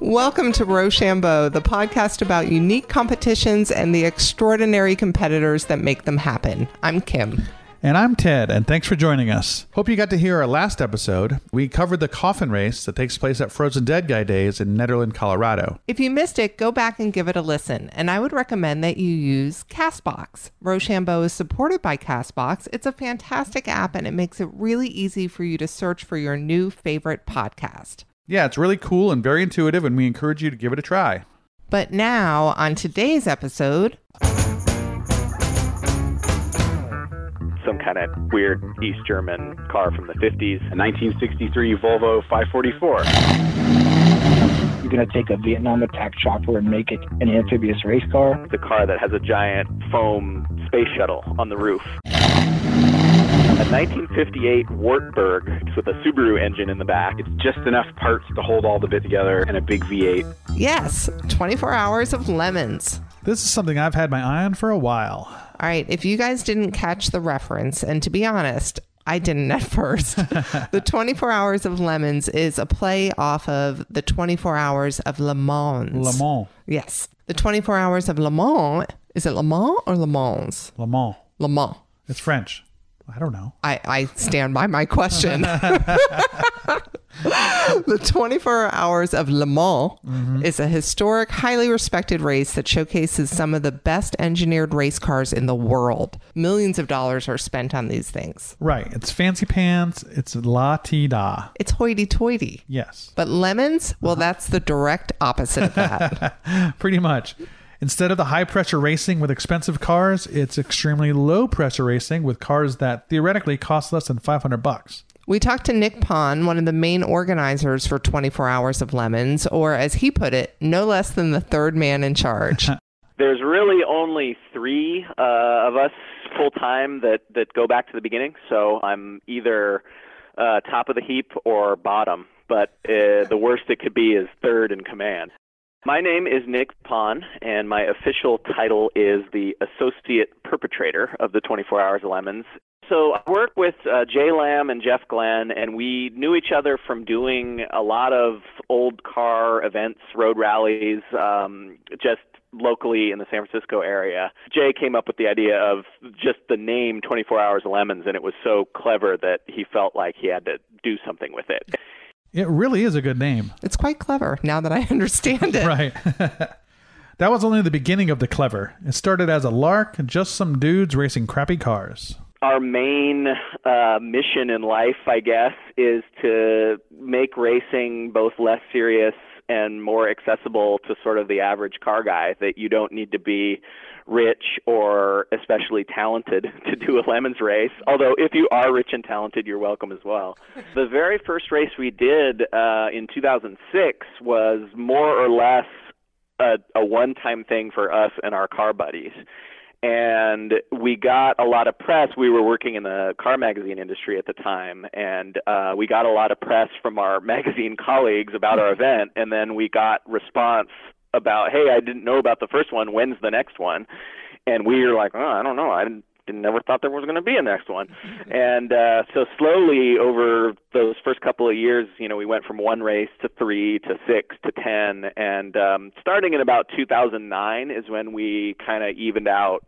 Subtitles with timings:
[0.00, 6.18] Welcome to Rochambeau, the podcast about unique competitions and the extraordinary competitors that make them
[6.18, 6.68] happen.
[6.82, 7.42] I'm Kim.
[7.84, 9.66] And I'm Ted, and thanks for joining us.
[9.74, 11.38] Hope you got to hear our last episode.
[11.52, 15.12] We covered the coffin race that takes place at Frozen Dead Guy Days in Nederland,
[15.12, 15.78] Colorado.
[15.86, 17.90] If you missed it, go back and give it a listen.
[17.90, 20.50] And I would recommend that you use Castbox.
[20.62, 22.68] Rochambeau is supported by Castbox.
[22.72, 26.16] It's a fantastic app, and it makes it really easy for you to search for
[26.16, 28.04] your new favorite podcast.
[28.26, 30.82] Yeah, it's really cool and very intuitive, and we encourage you to give it a
[30.82, 31.26] try.
[31.68, 33.98] But now, on today's episode,
[37.64, 40.60] some kind of weird East German car from the 50s.
[40.72, 43.04] A 1963 Volvo 544.
[44.82, 48.46] You're going to take a Vietnam attack chopper and make it an amphibious race car.
[48.50, 51.82] The car that has a giant foam space shuttle on the roof.
[53.54, 57.18] A 1958 Wartburg with a Subaru engine in the back.
[57.18, 60.34] It's just enough parts to hold all the bit together and a big V8.
[60.54, 63.00] yes, 24 hours of lemons.
[63.22, 65.43] This is something I've had my eye on for a while.
[65.60, 69.50] All right, if you guys didn't catch the reference, and to be honest, I didn't
[69.50, 70.16] at first.
[70.72, 75.34] the 24 Hours of Lemons is a play off of the 24 Hours of Le
[75.34, 75.92] Mans.
[75.92, 76.48] Le Mans.
[76.66, 77.08] Yes.
[77.26, 78.86] The 24 Hours of Le Mans.
[79.14, 80.72] Is it Le Mans or Le Mans?
[80.76, 81.14] Le Mans.
[81.38, 81.76] Le Mans.
[82.08, 82.64] It's French.
[83.14, 83.52] I don't know.
[83.62, 85.44] I, I stand by my question.
[87.22, 90.44] the 24 Hours of Le Mans mm-hmm.
[90.44, 95.32] is a historic, highly respected race that showcases some of the best engineered race cars
[95.32, 96.18] in the world.
[96.34, 98.56] Millions of dollars are spent on these things.
[98.58, 98.92] Right.
[98.92, 100.02] It's fancy pants.
[100.10, 101.48] It's la ti da.
[101.60, 102.62] It's hoity toity.
[102.66, 103.12] Yes.
[103.14, 104.20] But lemons, well, uh-huh.
[104.20, 106.74] that's the direct opposite of that.
[106.78, 107.36] Pretty much.
[107.80, 112.40] Instead of the high pressure racing with expensive cars, it's extremely low pressure racing with
[112.40, 115.04] cars that theoretically cost less than 500 bucks.
[115.26, 119.46] We talked to Nick Pon, one of the main organizers for 24 Hours of Lemons,
[119.46, 122.68] or as he put it, no less than the third man in charge.
[123.18, 125.92] There's really only three uh, of us
[126.36, 128.34] full time that, that go back to the beginning.
[128.48, 129.84] So I'm either
[130.36, 132.26] uh, top of the heap or bottom.
[132.48, 135.30] But uh, the worst it could be is third in command.
[135.86, 141.40] My name is Nick Pon, and my official title is the Associate Perpetrator of the
[141.40, 142.46] 24 Hours of Lemons.
[142.88, 146.78] So I work with uh, Jay Lamm and Jeff Glenn, and we knew each other
[146.86, 152.20] from doing a lot of old car events, road rallies, um, just
[152.52, 154.32] locally in the San Francisco area.
[154.52, 158.14] Jay came up with the idea of just the name 24 Hours of Lemons, and
[158.14, 161.74] it was so clever that he felt like he had to do something with it.
[162.32, 163.52] It really is a good name.
[163.62, 165.66] it's quite clever now that I understand it.
[165.66, 165.94] Right.
[167.18, 168.74] that was only the beginning of the clever.
[168.84, 172.16] It started as a lark, just some dudes racing crappy cars.
[172.44, 173.26] Our main
[173.64, 179.14] uh, mission in life, I guess, is to make racing both less serious
[179.48, 182.34] and more accessible to sort of the average car guy.
[182.40, 183.62] That you don't need to be
[184.06, 187.72] rich or especially talented to do a lemons race.
[187.86, 190.36] Although if you are rich and talented, you're welcome as well.
[190.74, 195.66] The very first race we did uh, in 2006 was more or less
[196.40, 199.12] a, a one-time thing for us and our car buddies
[199.84, 202.08] and we got a lot of press.
[202.16, 206.06] We were working in the car magazine industry at the time, and uh, we got
[206.06, 210.00] a lot of press from our magazine colleagues about our event, and then we got
[210.10, 210.70] response
[211.12, 212.94] about, "Hey, I didn't know about the first one.
[212.94, 213.86] When's the next one?"
[214.46, 215.70] And we were like, "Oh, I don't know.
[215.70, 217.88] I didn't." Never thought there was going to be a next one,
[218.30, 222.56] and uh, so slowly over those first couple of years, you know, we went from
[222.56, 227.84] one race to three to six to ten, and um, starting in about 2009 is
[227.88, 229.64] when we kind of evened out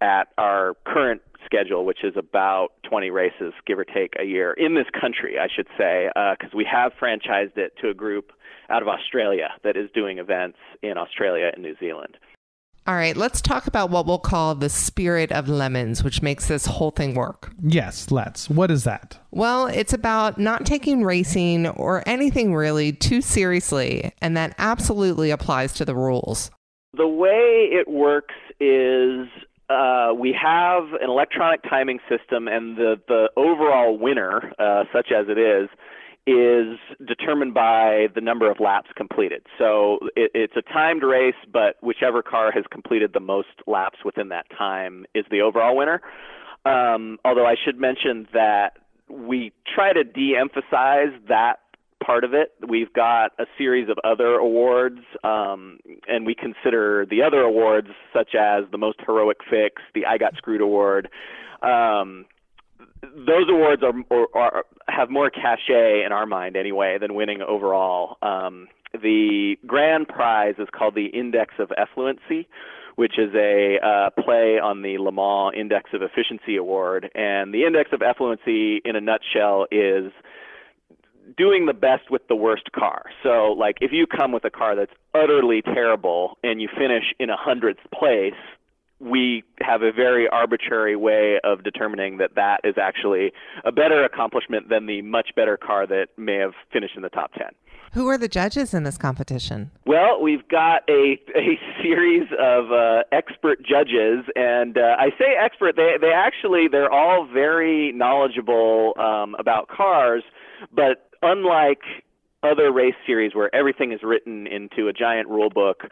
[0.00, 4.74] at our current schedule, which is about 20 races, give or take a year in
[4.74, 8.32] this country, I should say, because we have franchised it to a group
[8.68, 12.16] out of Australia that is doing events in Australia and New Zealand.
[12.84, 16.66] All right, let's talk about what we'll call the spirit of lemons, which makes this
[16.66, 17.52] whole thing work.
[17.62, 18.50] Yes, let's.
[18.50, 19.18] What is that?
[19.30, 25.74] Well, it's about not taking racing or anything really too seriously, and that absolutely applies
[25.74, 26.50] to the rules.
[26.94, 29.28] The way it works is
[29.70, 35.26] uh, we have an electronic timing system, and the, the overall winner, uh, such as
[35.28, 35.68] it is,
[36.26, 39.42] is determined by the number of laps completed.
[39.58, 44.28] So it, it's a timed race, but whichever car has completed the most laps within
[44.28, 46.00] that time is the overall winner.
[46.64, 48.78] Um, although I should mention that
[49.08, 51.58] we try to de emphasize that
[52.04, 52.52] part of it.
[52.66, 55.78] We've got a series of other awards, um,
[56.08, 60.36] and we consider the other awards, such as the most heroic fix, the I Got
[60.36, 61.08] Screwed award.
[61.62, 62.26] Um,
[63.02, 68.16] those awards are, are, are have more cachet in our mind anyway than winning overall.
[68.22, 72.48] Um, the grand prize is called the Index of Effluency,
[72.96, 77.10] which is a uh, play on the Le Mans Index of Efficiency Award.
[77.14, 80.12] And the Index of Effluency, in a nutshell, is
[81.36, 83.04] doing the best with the worst car.
[83.22, 87.30] So, like, if you come with a car that's utterly terrible and you finish in
[87.30, 88.34] a hundredth place,
[89.02, 93.32] we have a very arbitrary way of determining that that is actually
[93.64, 97.32] a better accomplishment than the much better car that may have finished in the top
[97.34, 97.48] 10.
[97.94, 99.70] Who are the judges in this competition?
[99.84, 105.76] Well, we've got a, a series of uh, expert judges, and uh, I say expert.
[105.76, 110.22] They they actually they're all very knowledgeable um, about cars,
[110.74, 111.82] but unlike
[112.42, 115.84] other race series where everything is written into a giant rule book,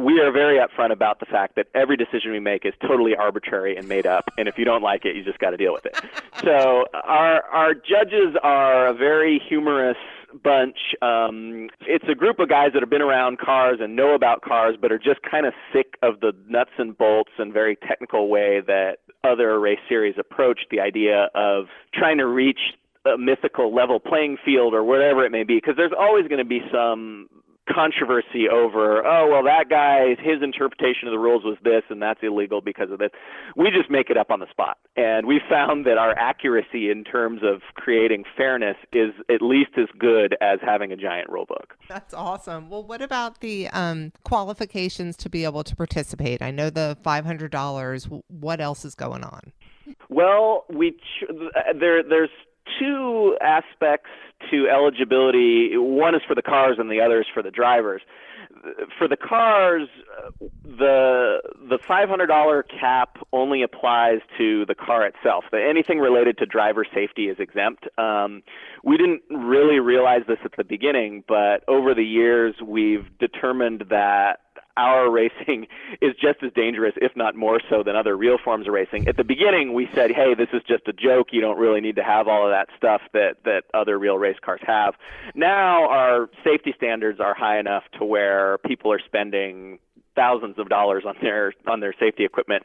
[0.00, 3.76] we are very upfront about the fact that every decision we make is totally arbitrary
[3.76, 5.86] and made up, and if you don't like it, you just got to deal with
[5.86, 5.96] it.
[6.42, 9.96] so our our judges are a very humorous
[10.42, 10.76] bunch.
[11.02, 14.76] Um, it's a group of guys that have been around cars and know about cars,
[14.80, 18.60] but are just kind of sick of the nuts and bolts and very technical way
[18.66, 22.60] that other race series approach the idea of trying to reach
[23.06, 26.44] a mythical level playing field or whatever it may be because there's always going to
[26.44, 27.28] be some
[27.72, 32.20] controversy over oh well that guy his interpretation of the rules was this and that's
[32.22, 33.10] illegal because of this.
[33.56, 34.78] We just make it up on the spot.
[34.96, 39.86] And we found that our accuracy in terms of creating fairness is at least as
[39.98, 41.76] good as having a giant rule book.
[41.88, 42.70] That's awesome.
[42.70, 46.42] Well what about the um, qualifications to be able to participate?
[46.42, 49.52] I know the $500 what else is going on?
[50.08, 51.24] Well we ch-
[51.78, 52.30] there there's
[52.78, 54.10] two aspects
[54.50, 55.76] to eligibility.
[55.76, 58.02] One is for the cars, and the other is for the drivers.
[58.98, 59.88] For the cars,
[60.64, 65.44] the the $500 cap only applies to the car itself.
[65.52, 67.86] Anything related to driver safety is exempt.
[67.98, 68.42] Um,
[68.84, 74.40] we didn't really realize this at the beginning, but over the years, we've determined that
[74.76, 75.66] our racing
[76.00, 79.08] is just as dangerous, if not more so, than other real forms of racing.
[79.08, 81.28] At the beginning, we said, "Hey, this is just a joke.
[81.32, 84.38] You don't really need to have all of that stuff that that other real race
[84.44, 84.94] cars have."
[85.34, 89.78] Now, our safety standards are high enough to where people are spending
[90.16, 92.64] thousands of dollars on their on their safety equipment.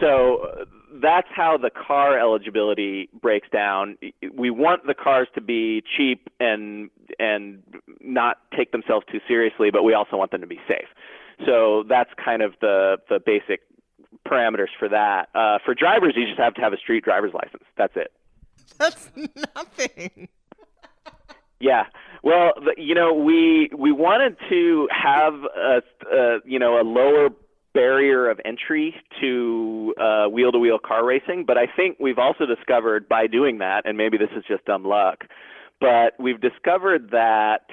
[0.00, 0.66] So
[1.02, 3.98] that's how the car eligibility breaks down.
[4.32, 7.62] We want the cars to be cheap and and
[8.00, 10.88] not take themselves too seriously, but we also want them to be safe.
[11.46, 13.60] So that's kind of the the basic
[14.26, 15.28] parameters for that.
[15.34, 17.64] Uh, for drivers, you just have to have a street driver's license.
[17.76, 18.12] That's it.
[18.78, 19.10] That's
[19.54, 20.28] nothing.
[21.60, 21.84] yeah.
[22.22, 27.30] Well, you know, we we wanted to have a, a you know a lower
[27.74, 29.94] barrier of entry to
[30.32, 33.98] wheel to wheel car racing, but I think we've also discovered by doing that, and
[33.98, 35.24] maybe this is just dumb luck,
[35.80, 37.66] but we've discovered that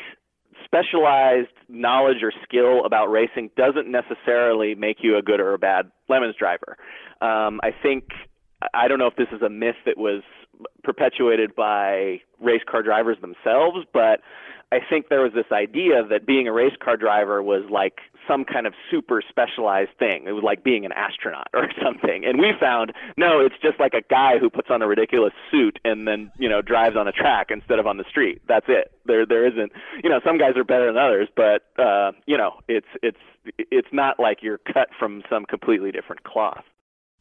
[0.66, 5.92] specialized knowledge or skill about racing doesn't necessarily make you a good or a bad
[6.10, 6.78] lemons driver.
[7.22, 8.06] Um, I think
[8.74, 10.24] I don't know if this is a myth that was
[10.84, 14.22] perpetuated by race car drivers themselves, but
[14.72, 18.46] I think there was this idea that being a race car driver was like some
[18.46, 20.26] kind of super specialized thing.
[20.28, 22.24] It was like being an astronaut or something.
[22.26, 25.80] And we found no, it's just like a guy who puts on a ridiculous suit
[25.84, 28.42] and then, you know, drives on a track instead of on the street.
[28.48, 28.92] That's it.
[29.06, 29.72] There there isn't,
[30.04, 33.20] you know, some guys are better than others, but uh, you know, it's it's
[33.58, 36.64] it's not like you're cut from some completely different cloth.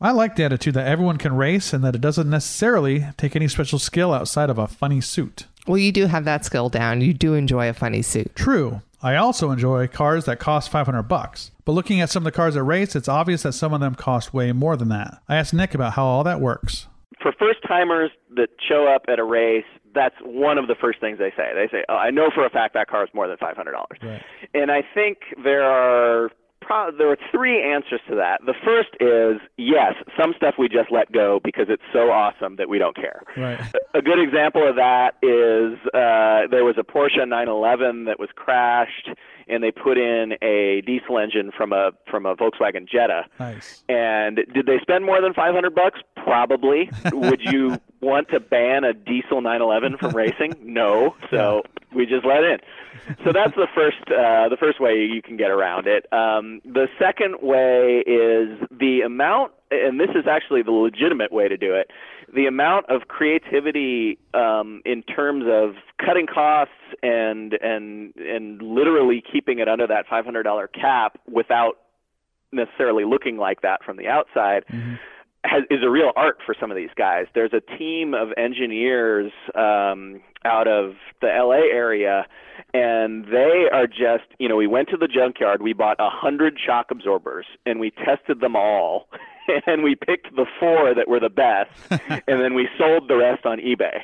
[0.02, 3.49] I like the attitude that everyone can race and that it doesn't necessarily take any
[3.49, 5.47] special skill outside of a funny suit.
[5.71, 7.00] Well, you do have that skill down.
[7.00, 8.35] You do enjoy a funny suit.
[8.35, 8.83] True.
[9.05, 11.53] I also enjoy cars that cost 500 bucks.
[11.65, 13.95] But looking at some of the cars at race, it's obvious that some of them
[13.95, 15.23] cost way more than that.
[15.29, 16.89] I asked Nick about how all that works.
[17.23, 21.19] For first timers that show up at a race, that's one of the first things
[21.19, 21.53] they say.
[21.55, 23.73] They say, oh, "I know for a fact that car is more than five hundred
[23.73, 24.23] dollars." Right.
[24.55, 26.31] And I think there are
[26.71, 28.41] pro- there are three answers to that.
[28.47, 32.69] The first is yes, some stuff we just let go because it's so awesome that
[32.69, 33.23] we don't care.
[33.37, 33.61] Right.
[33.95, 39.11] A good example of that is uh, there was a Porsche 911 that was crashed,
[39.49, 43.25] and they put in a diesel engine from a from a Volkswagen Jetta.
[43.38, 43.82] Nice.
[43.88, 46.00] And did they spend more than 500 bucks?
[46.16, 46.90] Probably.
[47.12, 50.54] Would you want to ban a diesel 911 from racing?
[50.62, 51.14] No.
[51.30, 51.62] So
[51.94, 52.59] we just let in
[53.25, 56.06] so that's the first uh, the first way you can get around it.
[56.12, 61.56] Um, the second way is the amount, and this is actually the legitimate way to
[61.56, 61.90] do it.
[62.34, 69.58] The amount of creativity um, in terms of cutting costs and and and literally keeping
[69.58, 71.78] it under that five hundred dollar cap without
[72.52, 74.64] necessarily looking like that from the outside.
[74.70, 74.94] Mm-hmm
[75.44, 77.26] has, is a real art for some of these guys.
[77.34, 82.26] There's a team of engineers um, out of the LA area,
[82.75, 86.58] and they are just, you know, we went to the junkyard, we bought a hundred
[86.64, 89.08] shock absorbers, and we tested them all,
[89.66, 91.71] and we picked the four that were the best,
[92.28, 94.00] and then we sold the rest on eBay.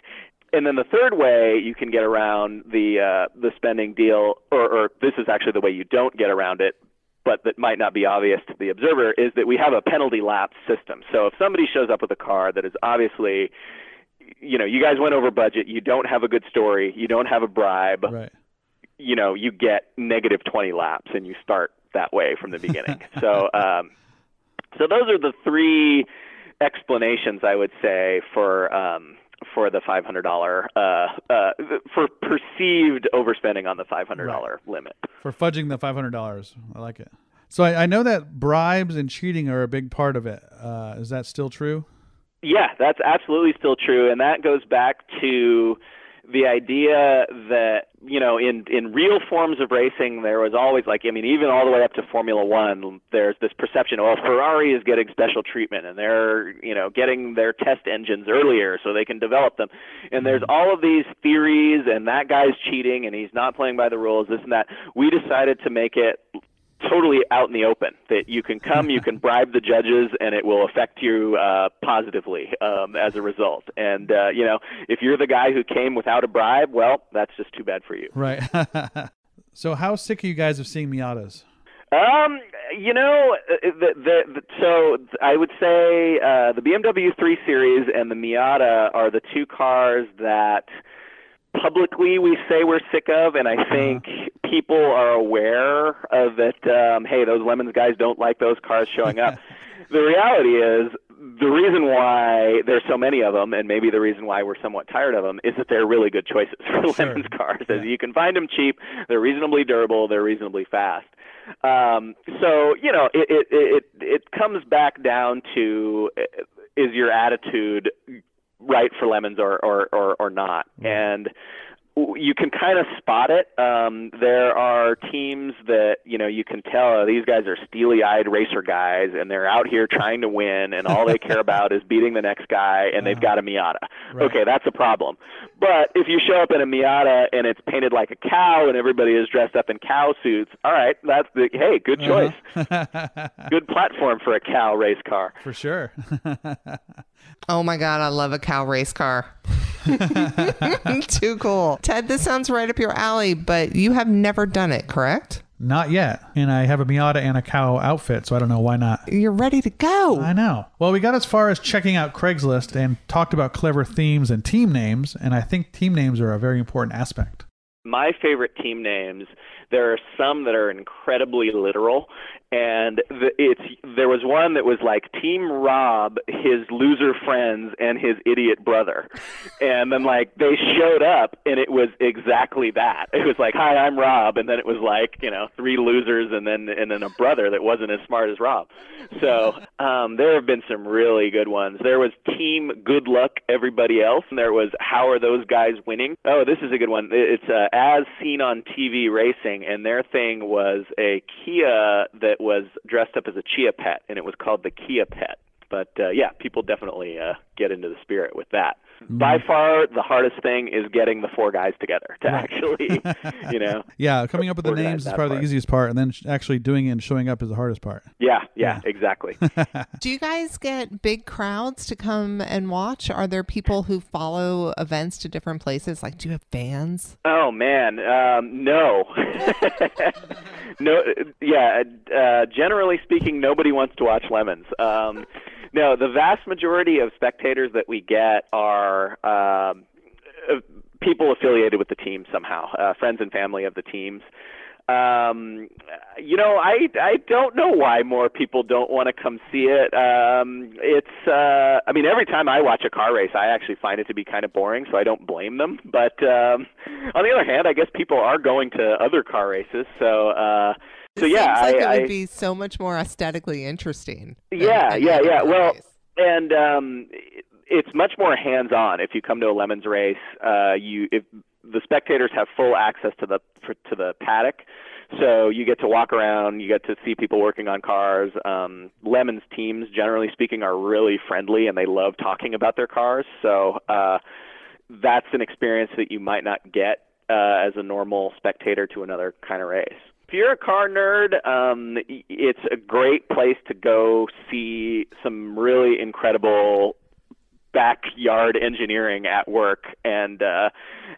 [0.53, 4.69] And then the third way you can get around the uh, the spending deal, or,
[4.73, 6.77] or this is actually the way you don't get around it,
[7.25, 10.21] but that might not be obvious to the observer, is that we have a penalty
[10.23, 11.03] laps system.
[11.13, 13.51] So if somebody shows up with a car that is obviously,
[14.41, 17.27] you know, you guys went over budget, you don't have a good story, you don't
[17.27, 18.33] have a bribe, Right.
[18.99, 23.01] you know, you get negative 20 laps and you start that way from the beginning.
[23.21, 23.91] so, um,
[24.79, 26.07] so those are the three
[26.61, 29.17] explanations I would say for um,
[29.55, 30.81] for the $500 uh,
[31.31, 31.51] uh,
[31.95, 34.97] for perceived overspending on the $500 limit.
[35.23, 36.55] For fudging the five hundred dollars.
[36.75, 37.13] I like it.
[37.49, 40.43] So I, I know that bribes and cheating are a big part of it.
[40.59, 41.85] Uh, is that still true?
[42.43, 45.77] Yeah, that's absolutely still true, and that goes back to
[46.33, 51.03] the idea that you know in in real forms of racing there was always like
[51.07, 54.73] I mean even all the way up to Formula 1 there's this perception oh Ferrari
[54.73, 59.05] is getting special treatment and they're you know getting their test engines earlier so they
[59.05, 59.69] can develop them.
[60.13, 60.51] And there's mm-hmm.
[60.51, 64.29] all of these theories and that guy's cheating and he's not playing by the rules
[64.29, 64.67] this and that.
[64.95, 66.21] We decided to make it
[66.89, 70.35] totally out in the open that you can come you can bribe the judges and
[70.35, 75.01] it will affect you uh positively um as a result and uh you know if
[75.03, 78.09] you're the guy who came without a bribe well that's just too bad for you
[78.15, 78.43] Right.
[79.53, 81.45] so how sick are you guys of seeing Miatas?
[81.93, 82.41] um
[82.77, 87.87] you know uh, the, the, the so i would say uh the BMW 3 series
[87.95, 90.65] and the Miata are the two cars that
[91.63, 94.05] publicly we say we're sick of and i think
[94.51, 96.57] people are aware of that.
[96.69, 99.39] um hey those lemons guys don't like those cars showing up
[99.91, 100.93] the reality is
[101.41, 104.87] the reason why there's so many of them, and maybe the reason why we're somewhat
[104.89, 107.07] tired of them, is that they're really good choices for Sure.
[107.07, 107.63] Lemons cars.
[107.69, 107.77] Yeah.
[107.77, 111.07] As you can find them cheap, they're reasonably durable, they're reasonably fast.
[111.65, 116.23] Um, so you know, it, it it it comes back down to uh,
[116.77, 117.91] is your attitude
[118.61, 121.29] right for lemons or or or, or not, and
[122.15, 123.49] you can kind of spot it.
[123.59, 128.29] Um, there are teams that you know you can tell oh, these guys are steely-eyed
[128.31, 131.83] racer guys, and they're out here trying to win, and all they care about is
[131.89, 133.77] beating the next guy, and they've got a Miata.
[134.13, 134.27] Right.
[134.27, 135.17] Okay, that's a problem.
[135.59, 138.77] But if you show up in a Miata and it's painted like a cow, and
[138.77, 143.29] everybody is dressed up in cow suits, all right, that's the hey, good choice, Uh-huh.
[143.49, 145.33] good platform for a cow race car.
[145.43, 145.93] For sure.
[147.49, 149.27] Oh my God, I love a cow race car.
[151.07, 151.79] Too cool.
[151.83, 155.43] Ted, this sounds right up your alley, but you have never done it, correct?
[155.59, 156.23] not yet.
[156.35, 159.01] And I have a Miata and a cow outfit, so I don't know why not.
[159.11, 160.21] You're ready to go.
[160.21, 160.67] I know.
[160.79, 164.45] Well, we got as far as checking out Craigslist and talked about clever themes and
[164.45, 167.45] team names, and I think team names are a very important aspect.
[167.85, 169.27] my favorite team names
[169.71, 172.07] there are some that are incredibly literal
[172.53, 173.61] and the, it's
[173.97, 179.09] there was one that was like team rob his loser friends and his idiot brother.
[179.61, 183.07] And then like they showed up and it was exactly that.
[183.13, 184.37] It was like hi i'm rob.
[184.37, 187.51] And then it was like you know three losers and then and then a brother
[187.51, 188.69] that wasn't as smart as rob.
[189.21, 191.79] So um there have been some really good ones.
[191.83, 196.17] There was team good luck everybody else and there was how are those guys winning?
[196.25, 197.09] Oh this is a good one.
[197.13, 202.65] It's uh, as seen on tv racing and their thing was a kia that was
[202.87, 205.39] dressed up as a chia pet and it was called the kia pet.
[205.71, 208.77] But uh, yeah people definitely uh, get into the spirit with that
[209.09, 213.01] by far the hardest thing is getting the four guys together to actually
[213.53, 215.41] you know Yeah, coming up with the names is that probably part.
[215.43, 217.81] the easiest part, and then sh- actually doing it and showing up is the hardest
[217.83, 218.05] part.
[218.19, 219.37] yeah yeah exactly
[220.01, 223.11] Do you guys get big crowds to come and watch?
[223.11, 226.03] Are there people who follow events to different places?
[226.03, 227.17] Like, do you have fans?
[227.25, 229.05] Oh man, um, no,
[230.81, 231.03] no,
[231.41, 231.83] yeah.
[232.15, 234.67] Uh, generally speaking, nobody wants to watch lemons.
[234.79, 235.25] Um,
[235.73, 239.85] no, the vast majority of spectators that we get are um,
[241.01, 244.23] people affiliated with the team somehow, uh, friends and family of the teams.
[244.89, 245.69] Um,
[246.17, 249.93] you know, I I don't know why more people don't want to come see it.
[249.93, 253.99] Um, it's uh, I mean, every time I watch a car race, I actually find
[253.99, 255.81] it to be kind of boring, so I don't blame them.
[255.85, 256.67] But um,
[257.17, 260.75] on the other hand, I guess people are going to other car races, so uh,
[261.19, 264.37] so yeah, like I, it would I, be so much more aesthetically interesting.
[264.51, 265.43] Yeah, any yeah, yeah.
[265.43, 265.83] Well, race.
[266.17, 267.09] and um,
[267.67, 270.17] it's much more hands-on if you come to a lemons race.
[270.45, 271.25] Uh, you if
[271.65, 274.63] the spectators have full access to the to the paddock,
[275.21, 278.33] So you get to walk around, you get to see people working on cars.
[278.45, 283.25] Um, Lemon's teams, generally speaking, are really friendly and they love talking about their cars.
[283.41, 284.19] So uh,
[284.91, 289.35] that's an experience that you might not get uh, as a normal spectator to another
[289.47, 289.89] kind of race.
[290.29, 296.01] If you're a car nerd, um, it's a great place to go see some really
[296.01, 296.97] incredible
[297.73, 300.71] backyard engineering at work and uh,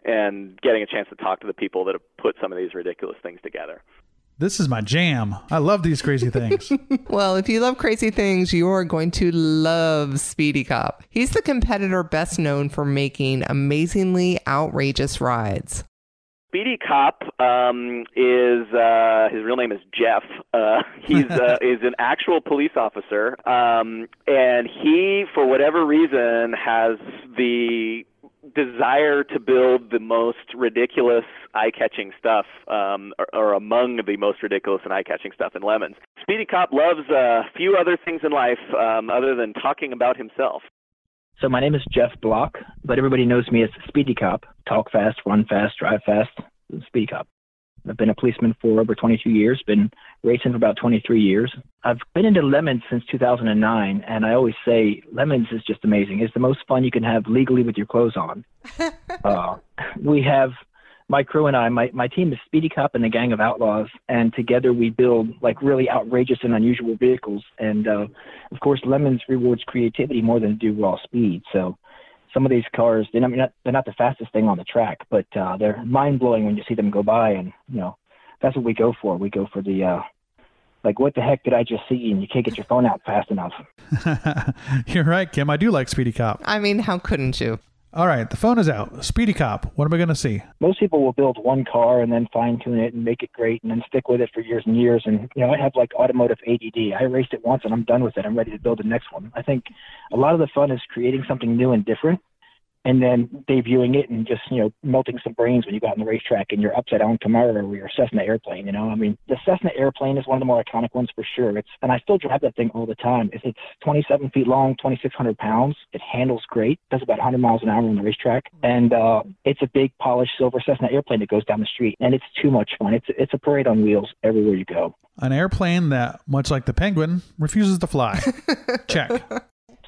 [0.05, 2.75] and getting a chance to talk to the people that have put some of these
[2.75, 3.81] ridiculous things together.
[4.37, 5.35] This is my jam.
[5.49, 6.71] I love these crazy things.
[7.09, 11.03] Well, if you love crazy things, you are going to love Speedy Cop.
[11.09, 15.83] He's the competitor best known for making amazingly outrageous rides.
[16.49, 20.23] Speedy Cop um, is uh, his real name is Jeff.
[20.51, 26.97] Uh, he's uh, is an actual police officer, um, and he, for whatever reason, has
[27.37, 28.03] the
[28.55, 34.81] desire to build the most ridiculous, eye-catching stuff, um, or, or among the most ridiculous
[34.83, 35.97] and eye-catching stuff in Lemons.
[36.19, 40.63] Speedy Cop loves a few other things in life um, other than talking about himself.
[41.41, 44.43] So my name is Jeff Block, but everybody knows me as Speedy Cop.
[44.67, 46.31] Talk fast, run fast, drive fast,
[46.87, 47.29] Speedy Cop.
[47.87, 49.89] I've been a policeman for over 22 years, been
[50.21, 51.55] racing for about 23 years.
[51.85, 56.19] I've been into Lemons since 2009, and I always say Lemons is just amazing.
[56.19, 58.43] It's the most fun you can have legally with your clothes on.
[59.23, 59.55] uh,
[59.97, 60.51] we have
[61.09, 63.89] my crew and I, my, my team is Speedy Cop and the Gang of Outlaws,
[64.07, 67.43] and together we build like really outrageous and unusual vehicles.
[67.57, 68.07] And uh,
[68.51, 71.41] of course, Lemons rewards creativity more than do raw speed.
[71.51, 71.77] So
[72.31, 75.25] some of these cars, they're not, they're not the fastest thing on the track, but
[75.35, 77.31] uh, they're mind blowing when you see them go by.
[77.31, 77.97] And you know,
[78.39, 79.17] that's what we go for.
[79.17, 80.01] We go for the uh,
[80.83, 82.11] like, what the heck did I just see?
[82.11, 83.53] And you can't get your phone out fast enough.
[84.87, 85.49] You're right, Kim.
[85.49, 86.41] I do like Speedy Cop.
[86.45, 87.59] I mean, how couldn't you?
[87.91, 89.03] All right, the phone is out.
[89.03, 89.71] Speedy Cop.
[89.75, 90.43] What am I going to see?
[90.59, 93.63] most people will build one car and then fine tune it and make it great
[93.63, 95.01] and then stick with it for years and years.
[95.05, 96.93] And you know, I have like automotive ADD.
[96.99, 98.25] I raced it once and I'm done with it.
[98.27, 99.31] I'm ready to build the next one.
[99.35, 99.63] I think
[100.13, 102.19] a lot of the fun is creating something new and different,
[102.85, 105.93] and then debuting it and just you know melting some brains when you go out
[105.93, 108.65] on the racetrack in your upside down Camaro or your Cessna airplane.
[108.65, 111.25] You know, I mean, the Cessna airplane is one of the more iconic ones for
[111.35, 111.57] sure.
[111.57, 113.29] It's and I still drive that thing all the time.
[113.33, 115.75] It's, it's 27 feet long, 2,600 pounds.
[115.93, 116.79] It handles great.
[116.91, 120.31] Does about 100 miles an hour on the racetrack, and uh, it's a big polished
[120.37, 122.93] silver Cessna airplane that goes down the street, and it's too much fun.
[122.93, 124.95] It's it's a parade on wheels everywhere you go.
[125.21, 128.21] An airplane that, much like the Penguin, refuses to fly.
[128.87, 129.21] Check.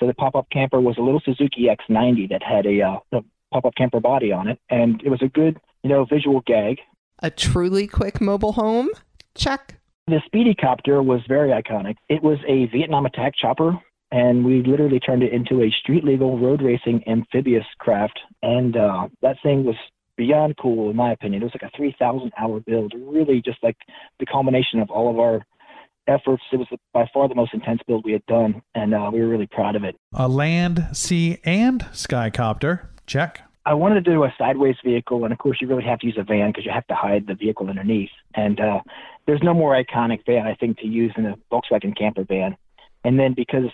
[0.01, 3.21] So the pop-up camper was a little Suzuki X90 that had a, uh, a
[3.53, 6.79] pop-up camper body on it, and it was a good, you know, visual gag.
[7.19, 8.89] A truly quick mobile home?
[9.35, 9.75] Check.
[10.07, 11.97] The Speedy Copter was very iconic.
[12.09, 13.77] It was a Vietnam attack chopper,
[14.11, 19.37] and we literally turned it into a street-legal road racing amphibious craft, and uh, that
[19.43, 19.75] thing was
[20.17, 21.43] beyond cool in my opinion.
[21.43, 23.77] It was like a 3,000-hour build, really just like
[24.19, 25.45] the culmination of all of our
[26.11, 26.43] efforts.
[26.51, 29.27] It was by far the most intense build we had done, and uh, we were
[29.27, 29.95] really proud of it.
[30.13, 32.87] A land, sea, and skycopter.
[33.07, 33.41] Check.
[33.65, 36.17] I wanted to do a sideways vehicle, and of course, you really have to use
[36.17, 38.09] a van because you have to hide the vehicle underneath.
[38.33, 38.81] And uh,
[39.27, 42.57] there's no more iconic van, I think, to use than a Volkswagen camper van.
[43.03, 43.69] And then because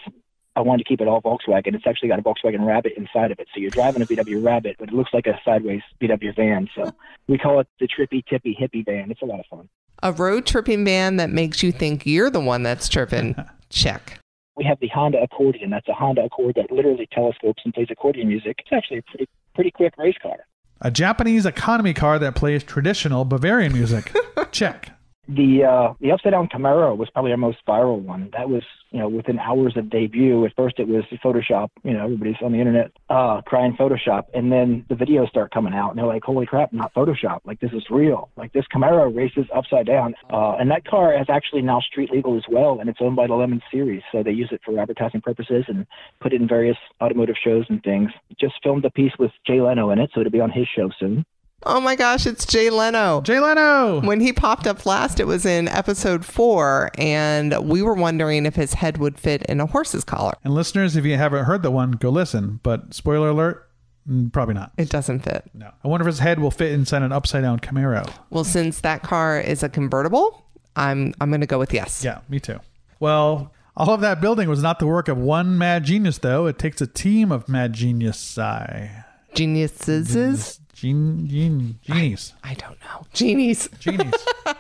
[0.58, 3.40] I wanted to keep it all Volkswagen, it's actually got a Volkswagen Rabbit inside of
[3.40, 3.48] it.
[3.54, 6.68] So you're driving a VW Rabbit, but it looks like a sideways VW van.
[6.76, 6.92] So
[7.28, 9.12] we call it the Trippy Tippy Hippie Van.
[9.12, 9.70] It's a lot of fun.
[10.04, 13.36] A road tripping van that makes you think you're the one that's tripping?
[13.70, 14.20] Check.
[14.56, 15.70] We have the Honda Accordion.
[15.70, 18.58] That's a Honda Accord that literally telescopes and plays accordion music.
[18.60, 20.38] It's actually a pretty pretty quick race car.
[20.82, 24.16] A Japanese economy car that plays traditional Bavarian music.
[24.52, 24.97] Check.
[25.28, 28.30] The uh, the upside down Camaro was probably our most viral one.
[28.32, 30.46] That was you know within hours of debut.
[30.46, 31.70] At first it was Photoshop.
[31.84, 35.74] You know everybody's on the internet uh, crying Photoshop, and then the videos start coming
[35.74, 37.42] out, and they're like, holy crap, not Photoshop.
[37.44, 38.30] Like this is real.
[38.38, 42.38] Like this Camaro races upside down, uh, and that car is actually now street legal
[42.38, 45.20] as well, and it's owned by the Lemon Series, so they use it for advertising
[45.20, 45.86] purposes and
[46.22, 48.12] put it in various automotive shows and things.
[48.40, 50.90] Just filmed a piece with Jay Leno in it, so it'll be on his show
[50.98, 51.26] soon.
[51.64, 53.22] Oh my gosh, it's Jay Leno.
[53.22, 54.00] Jay Leno.
[54.02, 58.56] When he popped up last, it was in episode four, and we were wondering if
[58.56, 60.34] his head would fit in a horse's collar.
[60.44, 62.60] And listeners, if you haven't heard the one, go listen.
[62.62, 63.68] But spoiler alert,
[64.08, 64.72] mm, probably not.
[64.78, 65.50] It doesn't fit.
[65.56, 65.72] No.
[65.84, 68.08] I wonder if his head will fit inside an upside down Camaro.
[68.30, 72.04] Well, since that car is a convertible, I'm I'm going to go with yes.
[72.04, 72.60] Yeah, me too.
[73.00, 76.46] Well, all of that building was not the work of one mad genius, though.
[76.46, 78.38] It takes a team of mad genius.
[78.38, 80.60] I Geniuses?
[80.78, 82.34] Gen, gen, genies.
[82.44, 83.08] I don't know.
[83.12, 83.68] Genies.
[83.80, 84.14] Genies.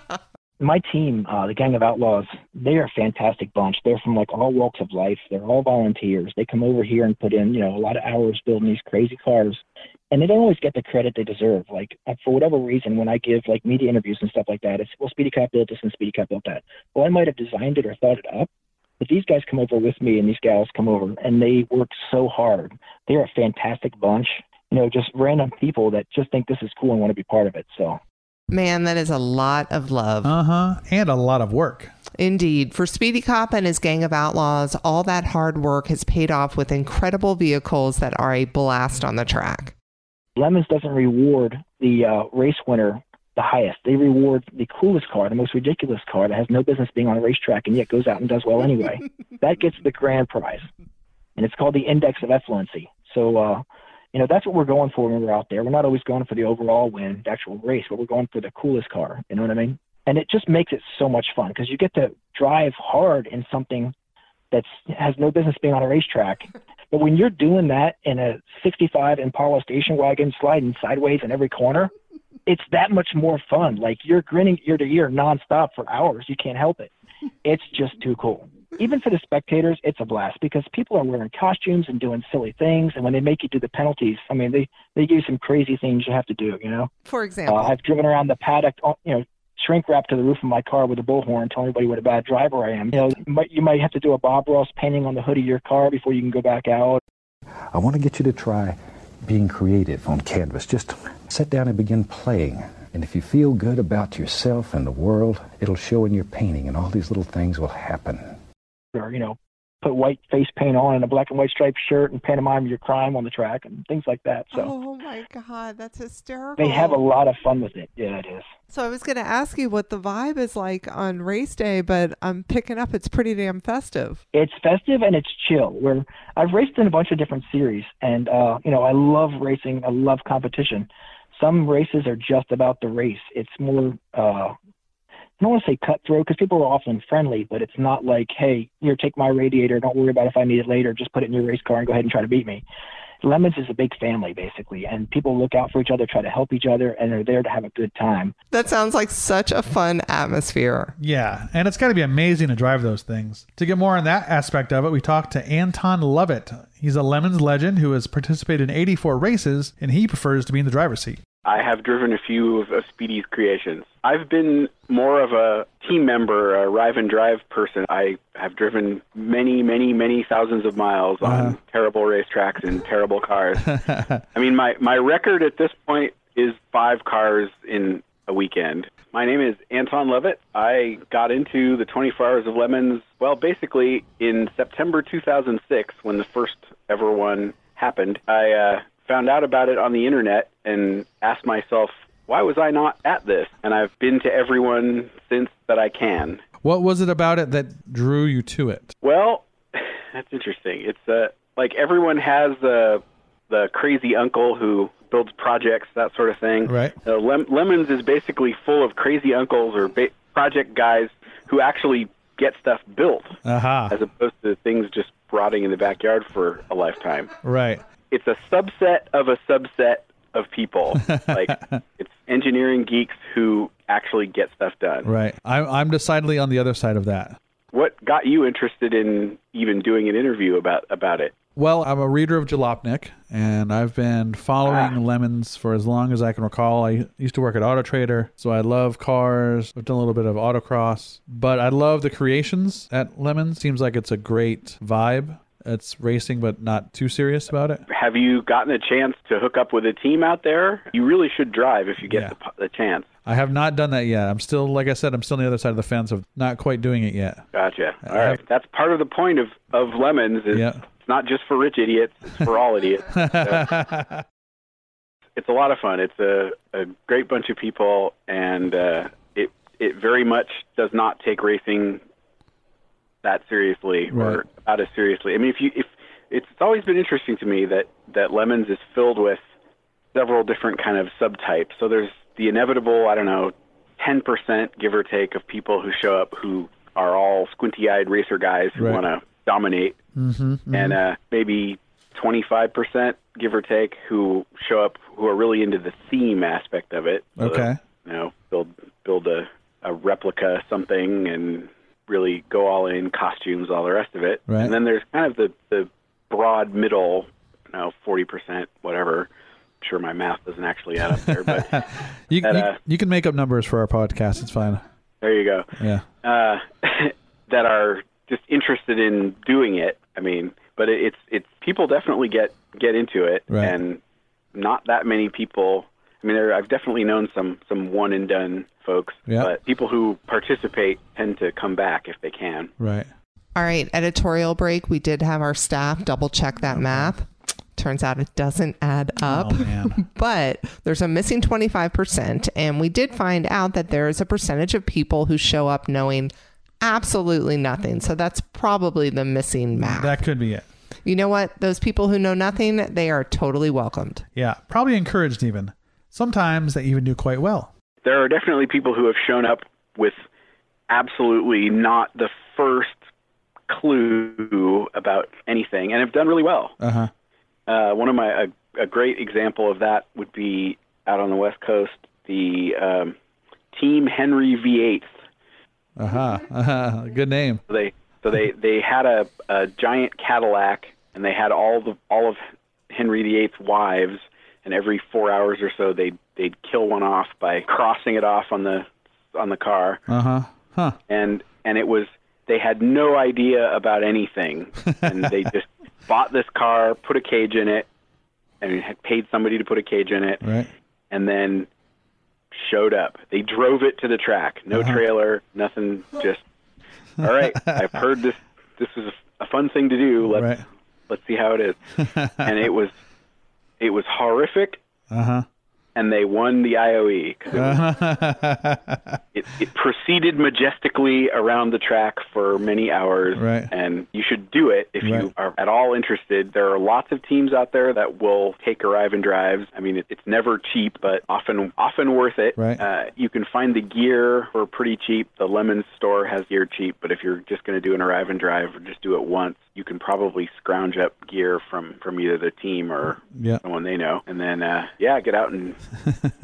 [0.59, 2.25] my team, uh, the Gang of Outlaws,
[2.55, 3.75] they are a fantastic bunch.
[3.85, 5.19] They're from like all walks of life.
[5.29, 6.33] They're all volunteers.
[6.35, 8.81] They come over here and put in, you know, a lot of hours building these
[8.87, 9.55] crazy cars.
[10.09, 11.65] and they don't always get the credit they deserve.
[11.71, 14.79] Like uh, for whatever reason, when I give like media interviews and stuff like that,
[14.79, 16.63] it's well, Speedy Cop built this and Speedy Cop built that.
[16.95, 18.49] Well, I might have designed it or thought it up,
[18.97, 21.89] but these guys come over with me and these gals come over and they work
[22.09, 22.73] so hard.
[23.07, 24.27] They're a fantastic bunch.
[24.71, 27.23] You know, just random people that just think this is cool and want to be
[27.23, 27.65] part of it.
[27.77, 27.99] So
[28.49, 30.25] Man, that is a lot of love.
[30.25, 30.75] Uh huh.
[30.89, 31.89] And a lot of work.
[32.17, 32.73] Indeed.
[32.73, 36.55] For Speedy Cop and his gang of outlaws, all that hard work has paid off
[36.55, 39.75] with incredible vehicles that are a blast on the track.
[40.37, 43.03] Lemons doesn't reward the uh, race winner
[43.35, 43.77] the highest.
[43.85, 47.17] They reward the coolest car, the most ridiculous car that has no business being on
[47.17, 48.99] a racetrack and yet goes out and does well anyway.
[49.41, 50.61] that gets the grand prize.
[51.35, 52.89] And it's called the index of effluency.
[53.13, 53.63] So, uh,
[54.13, 55.63] you know, that's what we're going for when we're out there.
[55.63, 58.41] We're not always going for the overall win, the actual race, but we're going for
[58.41, 59.21] the coolest car.
[59.29, 59.79] You know what I mean?
[60.05, 63.45] And it just makes it so much fun because you get to drive hard in
[63.51, 63.93] something
[64.51, 64.63] that
[64.97, 66.39] has no business being on a racetrack.
[66.89, 71.49] But when you're doing that in a 65 Impala station wagon sliding sideways in every
[71.49, 71.89] corner,
[72.45, 73.75] it's that much more fun.
[73.75, 76.25] Like you're grinning ear to ear nonstop for hours.
[76.29, 76.91] You can't help it.
[77.43, 78.49] It's just too cool.
[78.79, 82.53] Even for the spectators, it's a blast because people are wearing costumes and doing silly
[82.59, 82.93] things.
[82.95, 85.37] And when they make you do the penalties, I mean, they they give you some
[85.37, 86.57] crazy things you have to do.
[86.61, 89.23] You know, For uh, example, I've driven around the paddock, uh, you know,
[89.65, 92.03] shrink wrapped to the roof of my car with a bullhorn, telling everybody what a
[92.03, 92.87] bad driver I am.
[92.87, 95.21] You know, you might, you might have to do a Bob Ross painting on the
[95.21, 97.03] hood of your car before you can go back out.
[97.73, 98.77] I want to get you to try
[99.25, 100.65] being creative on canvas.
[100.65, 100.93] Just
[101.29, 102.63] sit down and begin playing.
[102.93, 106.67] And if you feel good about yourself and the world, it'll show in your painting,
[106.67, 108.36] and all these little things will happen.
[108.97, 109.37] Or you know
[109.83, 112.79] put white face paint on and a black and white striped shirt and pantomime your
[112.79, 114.47] crime on the track and things like that.
[114.55, 116.65] So oh my God, that's hysterical.
[116.65, 117.89] they have a lot of fun with it.
[117.95, 118.43] Yeah it is.
[118.69, 121.81] So I was going to ask you what the vibe is like on race day,
[121.81, 124.25] but I'm picking up it's pretty damn festive.
[124.33, 125.69] it's festive and it's chill.
[125.69, 126.03] Where
[126.35, 129.83] i've raced in a bunch of different series and uh you know i love racing.
[129.85, 130.89] I love competition.
[131.39, 133.19] Some races are just about the race.
[133.35, 134.55] It's more uh
[135.39, 138.27] I don't want to say cutthroat because people are often friendly, but it's not like,
[138.35, 139.79] hey, here, take my radiator.
[139.79, 140.93] Don't worry about if I need it later.
[140.93, 142.63] Just put it in your race car and go ahead and try to beat me.
[143.23, 146.29] Lemons is a big family, basically, and people look out for each other, try to
[146.29, 148.35] help each other, and they're there to have a good time.
[148.51, 150.95] That sounds like such a fun atmosphere.
[150.99, 153.47] Yeah, and it's got to be amazing to drive those things.
[153.55, 156.51] To get more on that aspect of it, we talked to Anton Lovett.
[156.79, 160.59] He's a Lemons legend who has participated in 84 races, and he prefers to be
[160.59, 161.19] in the driver's seat.
[161.47, 163.85] I have driven a few of, of Speedy's creations.
[164.03, 167.85] I've been more of a team member, a rive and drive person.
[167.87, 173.57] I have driven many, many, many thousands of miles on terrible racetracks and terrible cars.
[173.65, 178.87] I mean, my, my record at this point is five cars in a weekend.
[179.13, 180.41] My name is Anton Levitt.
[180.53, 186.25] I got into the 24 Hours of Lemons, well, basically in September 2006 when the
[186.25, 186.57] first
[186.89, 188.19] ever one happened.
[188.27, 191.89] I uh, found out about it on the internet and asked myself,
[192.25, 193.47] why was I not at this?
[193.63, 196.39] And I've been to everyone since that I can.
[196.61, 198.93] What was it about it that drew you to it?
[199.01, 199.45] Well,
[200.13, 200.81] that's interesting.
[200.81, 202.99] It's uh, like everyone has uh,
[203.49, 206.67] the crazy uncle who builds projects, that sort of thing.
[206.67, 206.93] Right.
[207.05, 211.09] Uh, Lem- Lemons is basically full of crazy uncles or ba- project guys
[211.47, 213.89] who actually get stuff built, Aha.
[213.91, 217.29] as opposed to things just rotting in the backyard for a lifetime.
[217.41, 217.81] Right.
[218.11, 219.97] It's a subset of a subset
[220.33, 220.99] of people.
[221.27, 221.49] like
[221.99, 225.05] it's engineering geeks who actually get stuff done.
[225.05, 225.35] Right.
[225.45, 227.41] I'm, I'm decidedly on the other side of that.
[227.71, 231.33] What got you interested in even doing an interview about about it?
[231.57, 234.99] Well, I'm a reader of Jalopnik, and I've been following ah.
[234.99, 236.85] Lemons for as long as I can recall.
[236.85, 239.73] I used to work at Auto Trader, so I love cars.
[239.75, 243.59] I've done a little bit of autocross, but I love the creations at Lemons.
[243.59, 245.39] Seems like it's a great vibe.
[245.67, 247.81] It's racing, but not too serious about it.
[247.89, 250.81] Have you gotten a chance to hook up with a team out there?
[250.93, 252.29] You really should drive if you get Yeah.
[252.29, 253.05] the, the chance.
[253.25, 254.27] I have not done that yet.
[254.29, 256.25] I'm still, like I said, I'm still on the other side of the fence of
[256.37, 257.45] not quite doing it yet.
[257.51, 257.93] Gotcha.
[258.07, 260.43] All I right, have- that's part of the point of of lemons.
[260.45, 260.69] Is Yeah.
[260.99, 263.03] it's not just for rich idiots; it's for all idiots.
[263.15, 264.23] So,
[265.35, 265.99] it's a lot of fun.
[265.99, 271.19] It's a, a great bunch of people, and uh, it it very much does not
[271.19, 271.99] take racing
[273.23, 274.35] that seriously Right.
[274.37, 275.33] or about as seriously.
[275.33, 275.85] I mean, if you if
[276.29, 279.39] it's, it's always been interesting to me that that lemons is filled with
[280.13, 281.71] several different kind of subtypes.
[281.79, 283.51] So there's the inevitable, I don't know,
[284.07, 288.69] 10% give or take of people who show up who are all squinty-eyed racer guys
[288.75, 288.93] who Right.
[288.93, 291.77] want to dominate, mm-hmm, and uh, maybe
[292.23, 297.05] 25% give or take who show up who are really into the theme aspect of
[297.07, 297.23] it.
[297.37, 297.75] So Okay.
[298.05, 299.47] you know, build build a,
[299.83, 301.69] a replica something and
[302.07, 304.41] really go all in costumes, all the rest of it.
[304.47, 304.63] Right.
[304.63, 305.89] And then there's kind of the the
[306.29, 307.25] broad middle,
[307.65, 309.29] you know, forty percent, whatever,
[309.83, 311.69] sure my math doesn't actually add up there, but
[312.29, 314.41] You, That, you, uh, you can make up numbers for our podcast.
[314.41, 314.79] It's fine.
[315.21, 315.63] there you go.
[315.81, 315.99] Yeah.
[316.23, 316.57] uh,
[317.51, 319.97] that are just interested in doing it.
[320.17, 323.63] I mean, but it, it's it's people definitely get get into it, Right.
[323.65, 324.01] and
[324.53, 325.85] not that many people.
[326.23, 329.43] I mean, there, I've definitely known some some one and done folks, Yeah.
[329.43, 332.69] but people who participate tend to come back if they can.
[332.79, 333.05] Right.
[333.55, 334.89] All right, editorial break.
[334.89, 337.25] We did have our staff double check that math.
[337.75, 339.47] Turns out it doesn't add oh, up.
[339.51, 340.09] Oh man.
[340.15, 342.49] but there's a missing 25%.
[342.55, 345.87] And we did find out that there is a percentage of people who show up
[345.87, 346.31] knowing
[346.81, 347.99] absolutely nothing.
[348.01, 350.01] So that's probably the missing math.
[350.03, 350.63] that could be it.
[351.03, 351.51] you know what?
[351.59, 354.23] Those people who know nothing, they are totally welcomed.
[354.35, 354.55] Yeah.
[354.69, 355.71] Probably encouraged even.
[356.17, 357.75] Sometimes they even do quite well.
[358.03, 359.59] There are definitely people who have shown up
[359.99, 360.15] with
[360.89, 362.89] absolutely not the first
[363.69, 366.71] clue about anything and have done really well.
[366.79, 367.07] Uh huh.
[367.71, 371.35] Uh, one of my a, a great example of that would be out on the
[371.35, 371.91] West Coast,
[372.25, 373.15] the um,
[373.79, 375.03] Team Henry V8.
[375.99, 376.39] Uh huh.
[376.49, 377.07] Uh-huh.
[377.13, 377.59] Good name.
[377.67, 381.95] So they so they they had a, a giant Cadillac, and they had all the
[382.09, 382.37] all of
[382.89, 384.17] Henry VIII's wives,
[384.67, 388.47] and every four hours or so they'd they'd kill one off by crossing it off
[388.51, 388.85] on the
[389.33, 390.41] on the car, Uh huh.
[390.75, 390.91] Huh.
[391.07, 392.05] and and it was
[392.47, 394.69] they had no idea about anything,
[395.01, 395.67] and they just
[396.05, 397.87] bought this car, put a cage in it,
[398.61, 400.67] and had paid somebody to put a cage in it, Right.
[401.11, 401.67] and then
[402.69, 403.17] showed up.
[403.31, 404.59] They drove it to the track.
[404.65, 404.91] No Uh-huh.
[404.93, 406.03] trailer, nothing.
[406.21, 406.39] Just
[407.17, 407.53] all right.
[407.65, 408.35] I've heard this.
[408.79, 409.05] This is
[409.39, 410.27] a, a fun thing to do.
[410.31, 410.67] Let's Right.
[411.09, 411.75] let's see how it is.
[412.37, 412.89] and it was
[413.79, 414.81] it was horrific.
[415.09, 415.41] Uh huh.
[415.97, 422.57] And they won the IOE it, was- it, it proceeded majestically around the track for
[422.59, 423.37] many hours.
[423.39, 423.67] Right.
[423.71, 425.23] And you should do it if Right.
[425.23, 426.53] you are at all interested.
[426.53, 429.65] There are lots of teams out there that will take arrive and drives.
[429.75, 432.55] I mean, it, it's never cheap, but often often worth it.
[432.57, 432.79] Right.
[432.79, 435.29] Uh, you can find the gear for pretty cheap.
[435.39, 438.29] The Lemons store has gear cheap, but if you're just going to do an arrive
[438.29, 442.19] and drive or just do it once, you can probably scrounge up gear from from
[442.19, 443.59] either the team or Yeah.
[443.61, 445.75] someone they know, and then uh, yeah, get out and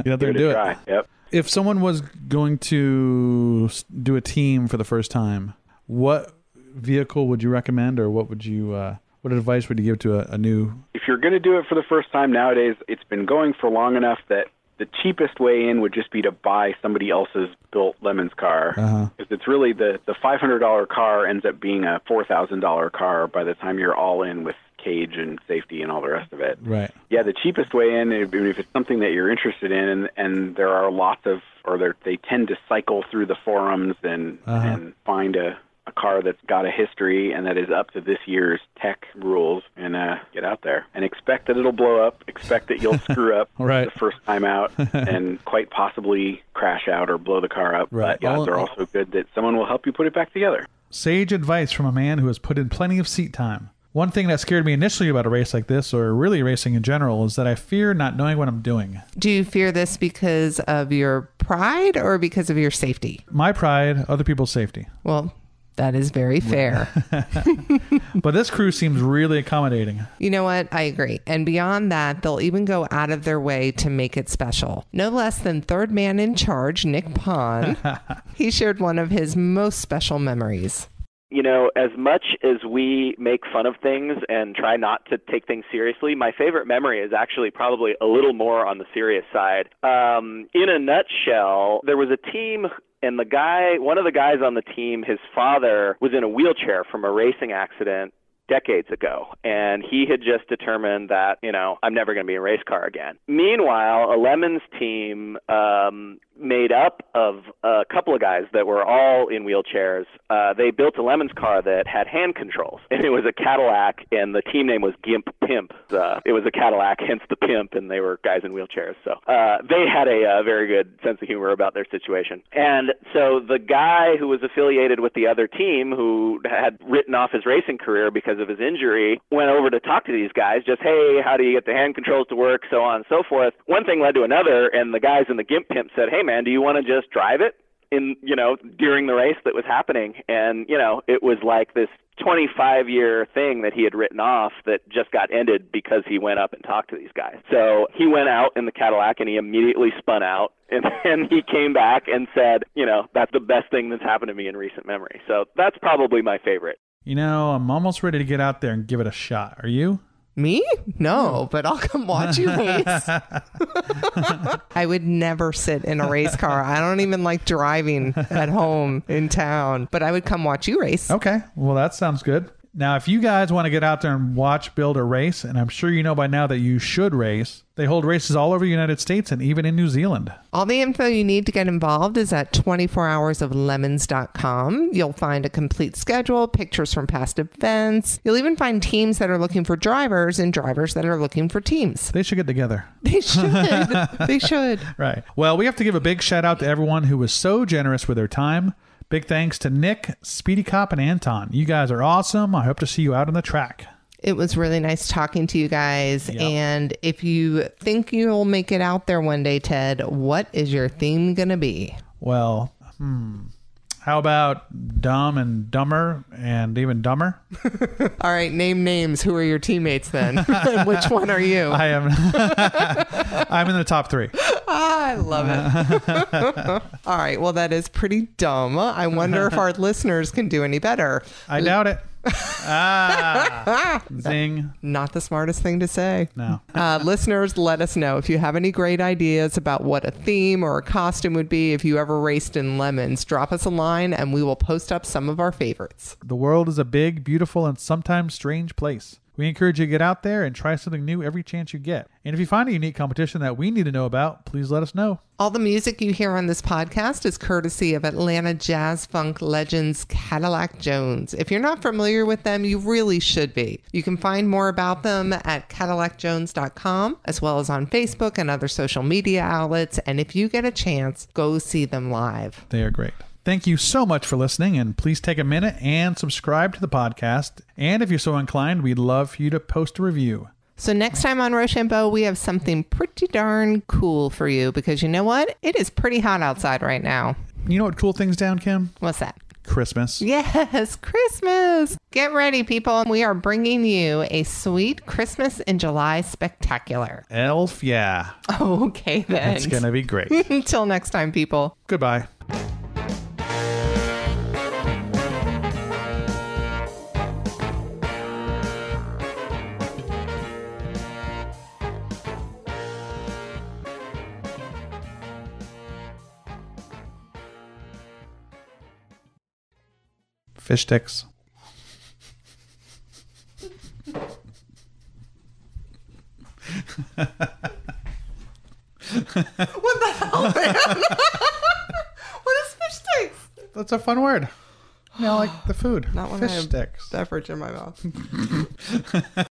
[0.04, 0.78] Get out there and do a it.
[0.88, 1.10] Yep.
[1.32, 3.70] If someone was going to
[4.02, 5.54] do a team for the first time,
[5.88, 6.34] what
[6.76, 10.20] vehicle would you recommend, or what would you, uh, what advice would you give to
[10.20, 10.74] a, a new?
[11.04, 13.70] if you're going to do it for the first time nowadays, it's been going for
[13.70, 17.96] long enough that the cheapest way in would just be to buy somebody else's built
[18.02, 18.74] Lemons car.
[18.78, 19.10] Uh-huh.
[19.18, 22.60] Because it's really the the five hundred dollar car ends up being a four thousand
[22.62, 26.10] dollar car by the time you're all in with cage and safety and all the
[26.10, 26.60] rest of it.
[26.62, 26.92] Right.
[27.10, 30.56] Yeah, the cheapest way in, if if it's something that you're interested in, and, and
[30.58, 34.68] there are lots of, or they tend to cycle through the forums and Uh-huh.
[34.68, 38.20] and find a, a car that's got a history and that is up to this
[38.26, 42.24] year's tech rules, and uh, get out there and expect that it'll blow up.
[42.28, 43.86] Expect that you'll screw up Right.
[43.94, 47.90] the first time out, and quite possibly crash out or blow the car up.
[47.92, 48.14] Right.
[48.14, 50.32] But the odds All- are also good that someone will help you put it back
[50.32, 50.66] together.
[50.90, 53.70] Sage advice from a man who has put in plenty of seat time.
[53.94, 56.82] One thing that scared me initially about a race like this, or really racing in
[56.82, 59.02] general, is that I fear not knowing what I'm doing.
[59.20, 63.22] Do you fear this because of your pride or because of your safety?
[63.30, 64.88] My pride, other people's safety.
[65.04, 65.34] Well,
[65.76, 66.88] that is very fair.
[68.16, 70.06] But this crew seems really accommodating.
[70.20, 70.68] You know what?
[70.72, 71.20] I agree.
[71.26, 74.86] And beyond that, they'll even go out of their way to make it special.
[74.94, 77.76] No less than third man in charge, Nick Pon.
[78.36, 80.88] he shared one of his most special memories.
[81.30, 85.48] you know, as much as we make fun of things and try not to take
[85.48, 89.70] things seriously, my favorite memory is actually probably a little more on the serious side.
[89.82, 92.68] Um, in a nutshell, there was a team.
[93.04, 96.30] And the guy, one of the guys on the team, his father was in a
[96.30, 98.14] wheelchair from a racing accident
[98.48, 99.28] decades ago.
[99.44, 102.42] And he had just determined that you know i'm never going to be in a
[102.42, 103.18] race car again.
[103.28, 109.28] Meanwhile a lemons team um made up of a couple of guys that were all
[109.28, 110.06] in wheelchairs.
[110.30, 114.06] Uh they built a lemons car that had hand controls and it was a cadillac
[114.12, 115.72] and the team name was gimp pimp.
[115.92, 118.96] Uh, it was a cadillac hence the pimp and they were guys in wheelchairs.
[119.04, 122.42] So uh they had a uh, very good sense of humor about their situation.
[122.52, 127.32] And so the guy who was affiliated with the other team who had written off
[127.32, 130.82] his racing career because of his injury went over to talk to these guys just
[130.82, 132.64] hey how do you get the hand controls to work?
[132.72, 133.54] so on and so forth.
[133.66, 136.44] One thing led to another and the guys in the gimp pimp said hey man
[136.44, 137.56] do you want to just drive it
[137.92, 140.16] in you know during the race that was happening?
[140.28, 141.90] And you know it was like this
[142.22, 146.40] 25 year thing that he had written off that just got ended because he went
[146.40, 147.38] up and talked to these guys.
[147.50, 150.54] So he went out in the cadillac and he immediately spun out.
[150.74, 154.30] And then he came back and said you know that's the best thing that's happened
[154.30, 155.22] to me in recent memory.
[155.28, 156.80] So that's probably my favorite.
[157.04, 159.60] You know, I'm almost ready to get out there and give it a shot.
[159.62, 160.00] Are you?
[160.36, 160.66] Me?
[160.98, 162.86] No, but I'll come watch you race.
[164.76, 166.64] I would never sit in a race car.
[166.64, 170.80] I don't even like driving at home in town, but I would come watch you
[170.80, 171.12] race.
[171.12, 171.42] Okay.
[171.56, 172.50] Well, that sounds good.
[172.76, 175.60] Now, if you guys want to get out there and watch, build, or race, and
[175.60, 178.66] I'm sure you know by now that you should race, they hold races all over
[178.66, 180.34] the United States and even in New Zealand.
[180.52, 184.90] All the info you need to get involved is at 24hoursoflemons.com.
[184.92, 188.20] You'll find a complete schedule, pictures from past events.
[188.24, 191.62] You'll even find teams that are looking for drivers and drivers that are looking for
[191.62, 192.10] teams.
[192.12, 192.86] They should get together.
[193.04, 193.52] They should.
[194.28, 194.80] they should.
[194.98, 195.24] Right.
[195.36, 198.08] Well, we have to give a big shout out to everyone who was so generous
[198.08, 198.74] with their time.
[199.14, 201.50] Big thanks to Nick, Speedy Cop, and Anton.
[201.52, 202.56] You guys are awesome.
[202.56, 203.86] I hope to see you out on the track.
[204.18, 206.30] It was really nice talking to you guys.
[206.30, 206.42] Yep.
[206.42, 210.90] And if you think you'll make it out there one day, Ted, what is your
[210.90, 211.96] theme going to be?
[212.22, 213.42] Well, hmm.
[214.04, 214.66] How about
[215.00, 217.40] dumb and dumber and even dumber?
[218.20, 219.22] All right, name names.
[219.22, 220.38] Who are your teammates then?
[220.86, 221.68] Which one are you?
[221.68, 222.08] I am.
[223.50, 224.30] I'm in the top three.
[224.76, 226.84] I love it.
[227.06, 228.78] All right, well, that is pretty dumb.
[228.80, 231.22] I wonder if our listeners can do any better.
[231.48, 232.00] I doubt it.
[232.26, 234.74] ah, zing.
[234.82, 236.30] Not the smartest thing to say.
[236.36, 236.62] No.
[236.74, 240.64] Uh, listeners, let us know if you have any great ideas about what a theme
[240.64, 243.26] or a costume would be if you ever raced in lemons.
[243.26, 246.16] Drop us a line and we will post up some of our favorites.
[246.24, 249.20] The world is a big, beautiful, and sometimes strange place.
[249.36, 252.08] We encourage you to get out there and try something new every chance you get.
[252.24, 254.84] And if you find a unique competition that we need to know about, please let
[254.84, 255.20] us know.
[255.40, 260.06] All the music you hear on this podcast is courtesy of Atlanta jazz funk legends
[260.06, 261.34] Cadillac Jones.
[261.34, 263.82] If you're not familiar with them, you really should be.
[263.92, 268.68] You can find more about them at CadillacJones.com as well as on Facebook and other
[268.68, 269.98] social media outlets.
[270.00, 272.66] And if you get a chance, go see them live.
[272.70, 273.14] They are great.
[273.46, 276.88] Thank you so much for listening, and please take a minute and subscribe to the
[276.88, 277.60] podcast.
[277.76, 280.48] And if you're so inclined, we'd love for you to post a review.
[280.78, 285.10] So next time on Rochambeau, we have something pretty darn cool for you because you
[285.10, 285.58] know what?
[285.62, 287.36] It is pretty hot outside right now.
[287.68, 288.92] You know what cool things down, Kim?
[289.00, 289.38] What's that?
[289.66, 290.22] Christmas.
[290.22, 291.98] Yes, Christmas.
[292.12, 293.04] Get ready, people.
[293.08, 297.26] We are bringing you a sweet Christmas in July spectacular.
[297.30, 298.32] Elf, yeah.
[298.62, 299.56] Okay, then.
[299.56, 300.32] It's going to be great.
[300.50, 301.78] Until next time, people.
[301.88, 302.28] Goodbye.
[320.64, 321.26] Fish sticks.
[329.14, 330.76] What the hell, man?
[332.44, 333.48] what is fish sticks?
[333.76, 334.48] That's a fun word.
[335.20, 336.10] Yeah, I like the food.
[336.16, 337.10] Not when Fish I have sticks.
[337.10, 338.04] beverage in my mouth.